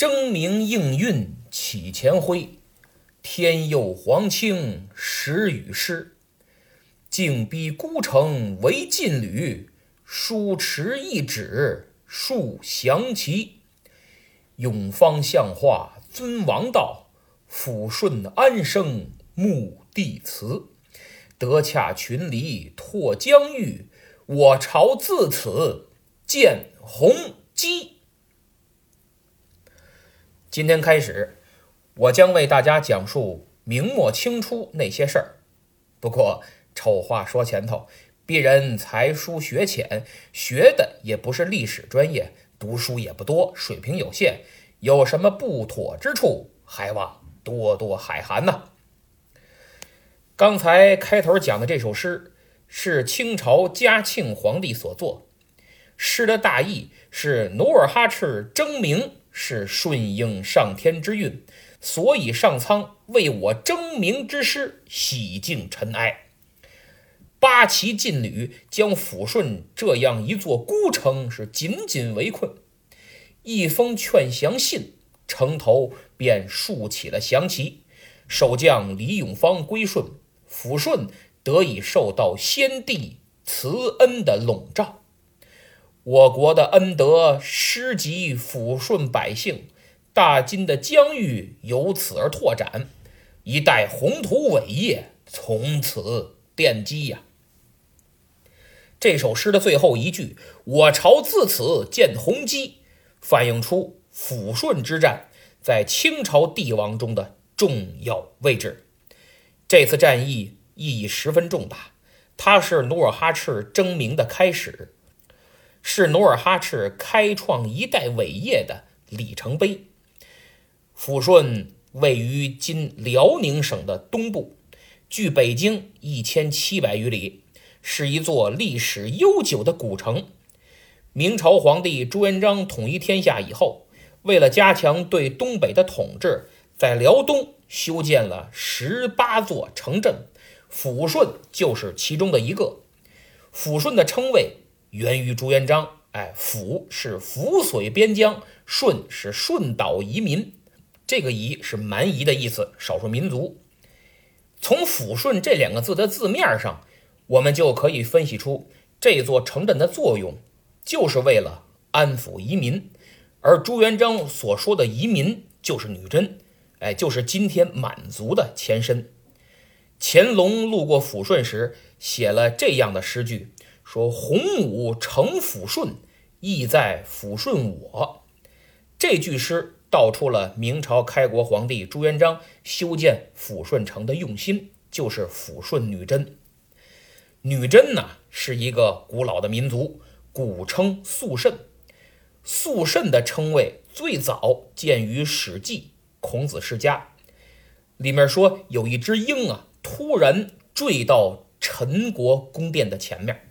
[0.00, 2.54] 争名应运起前辉，
[3.20, 6.16] 天佑皇清时雨湿。
[7.10, 9.68] 靖逼孤城为劲旅，
[10.02, 13.58] 书持一纸树降旗。
[14.56, 17.10] 永芳相化尊王道，
[17.46, 20.68] 抚顺安生穆帝祠。
[21.36, 23.90] 德洽群黎拓疆域，
[24.24, 25.88] 我朝自此
[26.26, 27.99] 见宏基。
[30.50, 31.36] 今天开始，
[31.94, 35.36] 我将为大家讲述明末清初那些事儿。
[36.00, 36.42] 不过，
[36.74, 37.86] 丑话说前头，
[38.26, 44.40] 鄙人才疏学浅，学的也不是历史专业，读书也不多，水平有限，
[44.80, 48.64] 有什么不妥之处，还望多多海涵呐。
[50.34, 52.32] 刚才开头讲的这首诗
[52.66, 55.28] 是清朝嘉庆皇帝所作，
[55.96, 61.42] 诗的大意是努尔哈赤争名是顺应上天之运，
[61.80, 66.26] 所以上苍为我争名之师洗净尘埃，
[67.38, 72.52] 八旗劲旅将抚顺这样一座孤城是紧紧围困。
[73.42, 74.92] 一封劝降信，
[75.26, 77.80] 城头便竖起了降旗，
[78.28, 80.04] 守将李永芳归顺。
[80.46, 81.08] 抚顺
[81.42, 84.99] 得以受到先帝慈恩的笼罩，
[86.02, 89.68] 我国的恩德施及抚顺百姓，
[90.14, 92.88] 大金的疆域由此而拓展，
[93.44, 97.22] 一代宏图伟业从此奠基呀。
[98.98, 102.78] 这首诗的最后一句“我朝自此见宏基”，
[103.20, 105.28] 反映出抚顺之战
[105.60, 108.86] 在清朝帝王中的重要位置。
[109.68, 111.92] 这次战役意义十分重大，
[112.36, 114.94] 它是努尔哈赤争名的开始，
[115.82, 119.84] 是努尔哈赤开创一代伟业的里程碑。
[120.96, 124.56] 抚顺位于今辽宁省的东部，
[125.08, 127.42] 距北京一千七百余里，
[127.82, 130.26] 是一座历史悠久的古城。
[131.12, 133.86] 明朝皇帝朱元璋统一天下以后，
[134.22, 137.54] 为了加强对东北的统治，在辽东。
[137.70, 140.26] 修建了十八座城镇，
[140.68, 142.80] 抚顺就是其中的一个。
[143.54, 144.56] 抚顺的称谓
[144.90, 150.52] 源于朱元璋，哎，抚是抚绥边疆，顺是顺岛移民，
[151.06, 153.60] 这个夷是蛮夷的意思，少数民族。
[154.60, 156.84] 从抚顺这两个字的字面上，
[157.26, 158.70] 我们就可以分析出
[159.00, 160.38] 这座城镇的作用，
[160.84, 162.90] 就是为了安抚移民，
[163.40, 166.38] 而朱元璋所说的移民就是女真。
[166.80, 169.10] 哎，就是今天满族的前身。
[170.00, 173.52] 乾隆路过抚顺时，写了这样的诗句，
[173.92, 175.96] 说：“洪武承抚顺，
[176.38, 178.22] 意在抚顺我。”
[178.96, 186.36] 这句诗道出了明朝开国皇帝朱元璋修建抚顺城的用心，就是抚顺女真。
[187.42, 190.00] 女真呢，是一个古老的民族，
[190.32, 191.58] 古称肃慎。
[192.44, 195.78] 肃慎的称谓最早见于《史记》。
[196.20, 197.08] 孔子世家
[197.96, 203.49] 里面说，有一只鹰啊，突然坠到陈国宫殿的前面，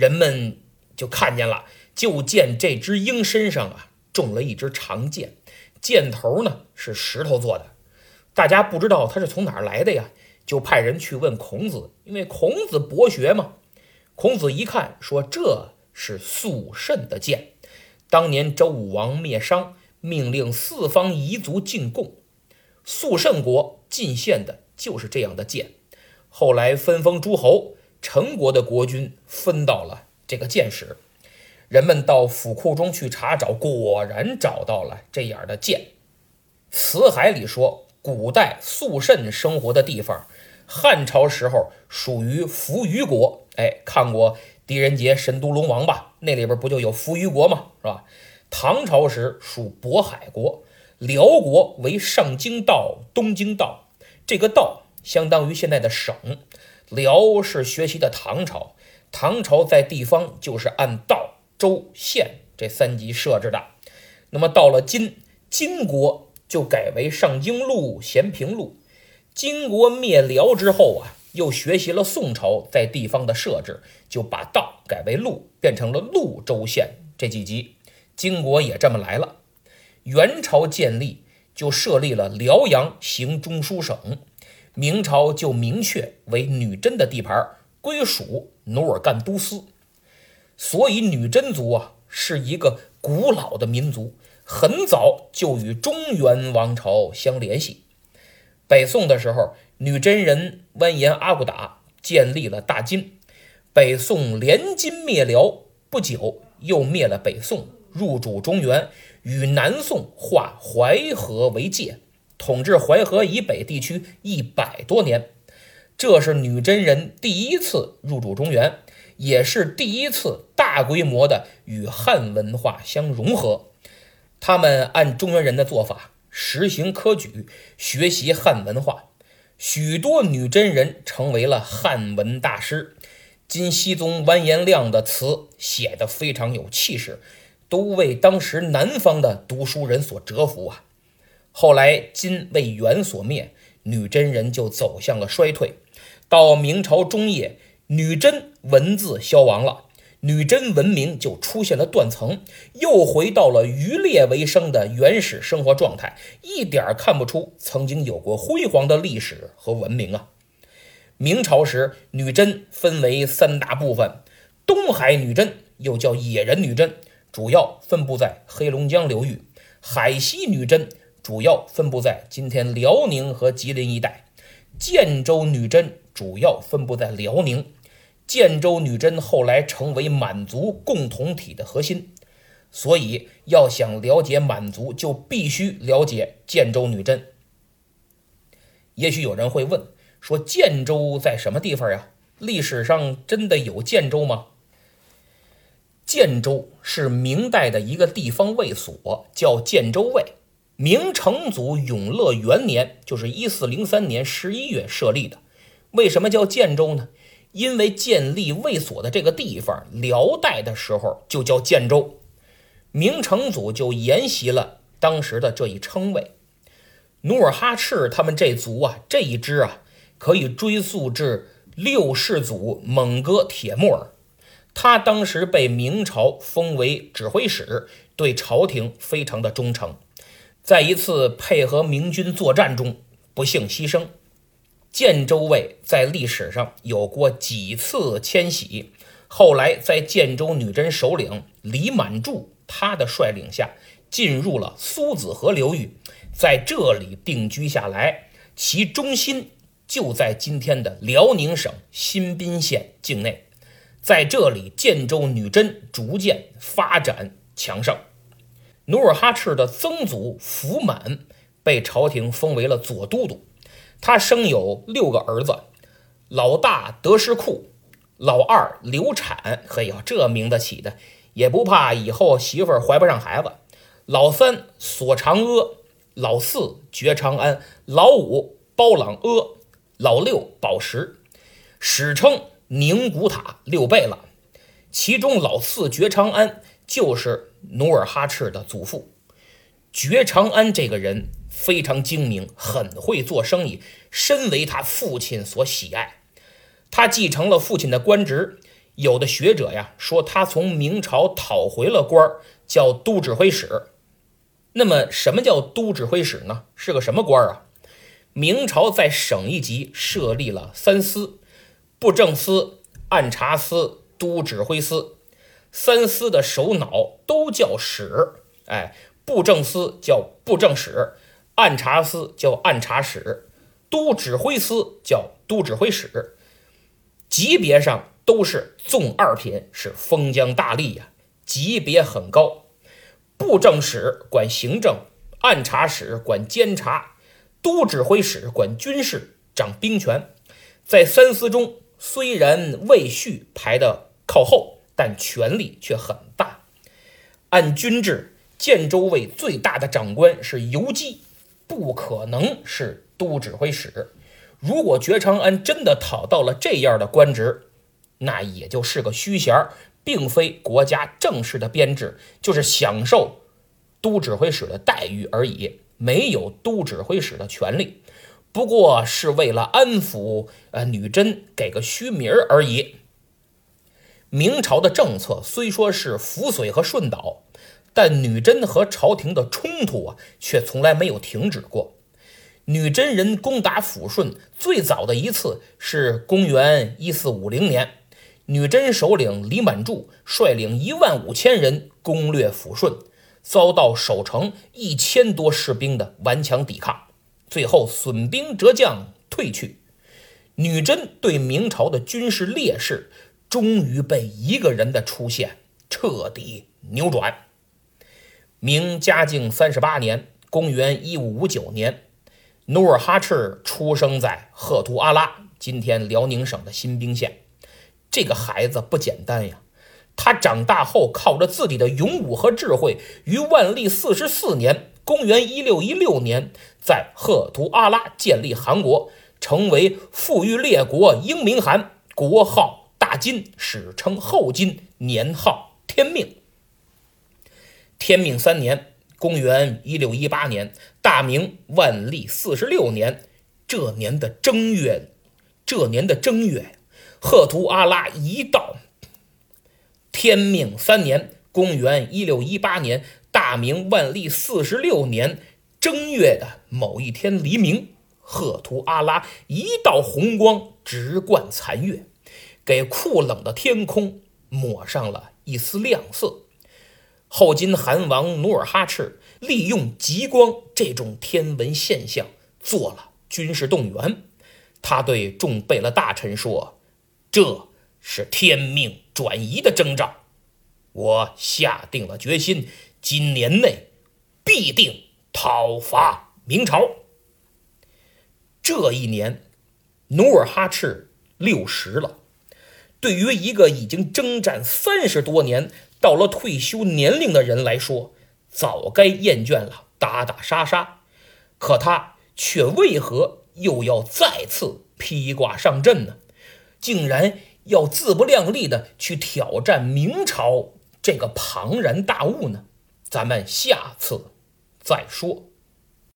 [0.00, 0.56] 人们
[0.96, 5.34] 就看见了，就见这只鹰身上啊中了一支长箭，
[5.82, 7.72] 箭头呢是石头做的，
[8.32, 10.10] 大家不知道它是从哪儿来的呀，
[10.46, 13.54] 就派人去问孔子，因为孔子博学嘛。
[14.14, 17.48] 孔子一看，说这是肃慎的箭，
[18.08, 19.76] 当年周武王灭商。
[20.02, 22.14] 命令四方彝族进贡，
[22.84, 25.72] 肃慎国进献的就是这样的剑。
[26.30, 30.96] 后来分封诸侯，陈国的国君分到了这个剑矢。
[31.68, 35.88] 人们到府库中去查找，果然找到了这样的剑。
[36.70, 40.26] 辞海里说，古代肃慎生活的地方，
[40.66, 43.46] 汉朝时候属于扶余国。
[43.56, 44.34] 哎，看过
[44.66, 46.14] 《狄仁杰神都龙王》吧？
[46.20, 47.66] 那里边不就有扶余国吗？
[47.80, 48.04] 是吧？
[48.50, 50.62] 唐朝时属渤海国，
[50.98, 53.84] 辽国为上京道、东京道，
[54.26, 56.14] 这个道相当于现在的省。
[56.90, 58.74] 辽是学习的唐朝，
[59.10, 63.62] 唐朝在地方就是按道、州、县这三级设置的。
[64.30, 65.16] 那么到了金，
[65.48, 68.76] 金国就改为上京路、咸平路。
[69.32, 77.76] 金国灭辽之后啊，又学习了宋朝在地方的设置，就把道改为路，变成了路、州、县这几级。
[78.16, 79.36] 金国也这么来了，
[80.02, 81.22] 元朝建立
[81.54, 84.18] 就设立了辽阳行中书省，
[84.80, 87.50] 明朝就明确为女真的地盘，
[87.82, 89.64] 归属努尔干都司。
[90.56, 97.82] 所以女真族啊是一个古老的民族，很早就与中原王朝相联系。
[98.66, 103.18] 北宋的时候，女真人完颜阿骨打建立了大金。
[103.74, 108.88] 北宋联金灭辽不久，又灭了北宋，入主中原，
[109.24, 111.98] 与南宋划淮河为界，
[112.40, 115.28] 统治淮河以北地区一百多年。
[115.98, 118.78] 这是女真人第一次入主中原，
[119.18, 123.66] 也是第一次大规模的与汉文化相融合。
[124.40, 127.46] 他们按中原人的做法，实行科举，
[127.76, 129.10] 学习汉文化，
[129.58, 132.96] 许多女真人成为了汉文大师。
[133.46, 137.20] 金熙宗完颜亮的词写得非常有气势，
[137.68, 140.84] 都为当时南方的读书人所折服啊。
[141.52, 143.52] 后来金为元所灭，
[143.84, 145.74] 女真人就走向了衰退。
[146.28, 147.56] 到明朝中叶，
[147.88, 149.84] 女真文字消亡了，
[150.20, 152.42] 女真文明就出现了断层，
[152.74, 160.28] 又回到了渔猎为生的原始生活状态，一点看不出曾经有过辉煌的历史和文明啊。
[161.16, 164.22] 明朝时，女真分为三大部分：
[164.64, 166.94] 东海女真又叫野人女真，
[167.32, 169.42] 主要分布在黑龙江流域；
[169.80, 170.88] 海西女真
[171.30, 174.24] 主要分布在今天辽宁和吉林一带；
[174.80, 177.66] 建州女真主要分布在辽宁。
[178.26, 182.12] 建州女真后来成为满族共同体的核心，
[182.72, 187.28] 所以要想了解满族，就必须了解建州女真。
[188.96, 189.86] 也许有人会问。
[190.20, 192.08] 说建州在什么地方呀？
[192.40, 194.46] 历史上真的有建州吗？
[196.04, 200.34] 建州是明代的一个地方卫所，叫建州卫。
[200.82, 205.36] 明成祖永乐元年，就是一四零三年十一月设立的。
[205.90, 207.10] 为什么叫建州呢？
[207.52, 212.20] 因为建立卫所的这个地方，辽代的时候就叫建州，
[212.92, 216.30] 明成祖就沿袭了当时的这一称谓。
[217.24, 219.82] 努尔哈赤他们这族啊，这一支啊。
[220.16, 224.12] 可以追溯至六世祖蒙哥铁木儿，
[224.72, 227.86] 他当时被明朝封为指挥使，
[228.16, 229.96] 对朝廷非常的忠诚。
[230.62, 232.96] 在一次配合明军作战中，
[233.34, 234.06] 不幸牺牲。
[234.90, 238.92] 建州卫在历史上有过几次迁徙，
[239.28, 243.70] 后来在建州女真首领李满柱他的率领下，
[244.10, 245.96] 进入了苏子河流域，
[246.32, 249.50] 在这里定居下来，其中心。
[249.86, 253.46] 就在今天的辽宁省新宾县境内，
[254.00, 257.98] 在这里，建州女真逐渐发展强盛。
[258.90, 261.20] 努尔哈赤的曾祖福满
[261.62, 263.46] 被朝廷封为了左都督，
[264.00, 265.60] 他生有六个儿子，
[266.28, 267.70] 老大德什库，
[268.16, 270.96] 老二刘产，嘿呦，这名字起的
[271.34, 273.52] 也不怕以后媳妇儿怀不上孩子。
[274.06, 275.76] 老三索长阿，
[276.14, 279.56] 老四觉长安，老五包朗阿。
[279.98, 281.20] 老六宝石，
[281.78, 284.18] 史称宁古塔六贝勒，
[284.90, 289.12] 其中老四觉长安就是努尔哈赤的祖父。
[289.92, 296.22] 觉长安这个人非常精明，很会做生意，深为他父亲所喜爱。
[296.90, 298.58] 他继承了父亲的官职，
[298.96, 303.90] 有的学者呀说他从明朝讨回了官儿，叫都指挥使。
[304.72, 306.64] 那么，什么叫都指挥使呢？
[306.74, 307.66] 是个什么官儿啊？
[308.32, 311.38] 明朝在省一级设立了三司：
[312.00, 315.18] 布政司、按察司、都指挥司。
[315.72, 318.34] 三司的首脑都叫使，
[318.66, 321.12] 哎，布政司叫布政使，
[321.56, 323.48] 按察司叫按察使，
[323.88, 326.36] 都指挥司叫都指挥使。
[327.28, 331.10] 级别上都是纵二品，是封疆大吏呀，
[331.44, 332.66] 级别很高。
[333.36, 335.06] 布政使管行政，
[335.40, 337.16] 按察使管监察。
[337.62, 340.30] 都指挥使管军事，掌兵权。
[340.82, 346.60] 在三司中，虽然魏续排的靠后，但权力却很大。
[347.48, 351.22] 按军制，建州卫最大的长官是游击，
[351.66, 354.10] 不可能是都指挥使。
[354.58, 357.62] 如果觉长安真的讨到了这样的官职，
[358.18, 359.54] 那也就是个虚衔，
[360.04, 363.40] 并非国家正式的编制，就是享受
[364.02, 365.80] 都指挥使的待遇而已。
[365.96, 368.02] 没有都指挥使的权利，
[368.52, 372.96] 不过是为了安抚呃女真，给个虚名而已。
[374.30, 377.42] 明朝的政策虽说是抚绥和顺导，
[377.92, 381.94] 但女真和朝廷的冲突啊，却从来没有停止过。
[382.66, 387.90] 女真人攻打抚顺最早的一次是公元一四五零年，
[388.46, 392.96] 女真首领李满柱率领一万五千人攻略抚顺。
[393.42, 397.08] 遭到守城一千多士兵的顽强抵抗，
[397.48, 399.80] 最后损兵折将退去。
[400.56, 403.10] 女真对明朝的军事劣势，
[403.50, 405.58] 终于被一个人的出现
[405.90, 407.46] 彻底扭转。
[408.60, 412.04] 明嘉靖三十八年（公元一五五九年），
[412.66, 417.38] 努尔哈赤出生在赫图阿拉（今天辽宁省的新宾县）。
[418.08, 419.60] 这个孩子不简单呀！
[420.14, 429.10] 他长大后，靠着自己的勇武和智慧，于万历四十四年（公元一六一六年）在赫图阿拉建立汗国。
[429.40, 432.79] 成为富裕列国英明汗，国号
[433.10, 436.36] 大金，史称后金，年号天命。
[437.98, 443.24] 天命三年，公元一六一八年，大明万历四十六年，
[443.66, 445.08] 这年的正月，
[445.66, 446.76] 这年的正月，
[447.20, 448.76] 赫图阿拉一到。
[450.12, 453.02] 天命三年，公元一六一八年，
[453.32, 455.40] 大明万历四十六年
[455.80, 457.88] 正月的某一天黎明。
[458.20, 462.04] 赫图阿拉一道红光直贯残月，
[462.64, 466.42] 给酷冷的天空抹上了一丝亮色。
[467.28, 472.26] 后金汗王努尔哈赤利用极光这种天文现象
[472.58, 474.24] 做了军事动员。
[474.82, 476.80] 他对众贝勒大臣说
[477.30, 477.68] ：“这
[478.00, 480.24] 是天命转移的征兆，
[480.92, 482.68] 我下定了决心，
[483.00, 483.90] 今年内
[484.42, 486.96] 必定讨伐明朝。”
[488.62, 489.44] 这一年，
[490.08, 492.19] 努尔哈赤六十了。
[493.00, 498.12] 对于一个已经征战三十多年、到了退休年龄的人来说，
[498.50, 501.00] 早该厌倦了打打杀杀。
[501.58, 506.16] 可他却为何又要再次披挂上阵呢？
[506.80, 510.70] 竟然要自不量力的去挑战明朝
[511.02, 512.64] 这个庞然大物呢？
[513.08, 514.26] 咱们下次
[514.82, 515.49] 再说。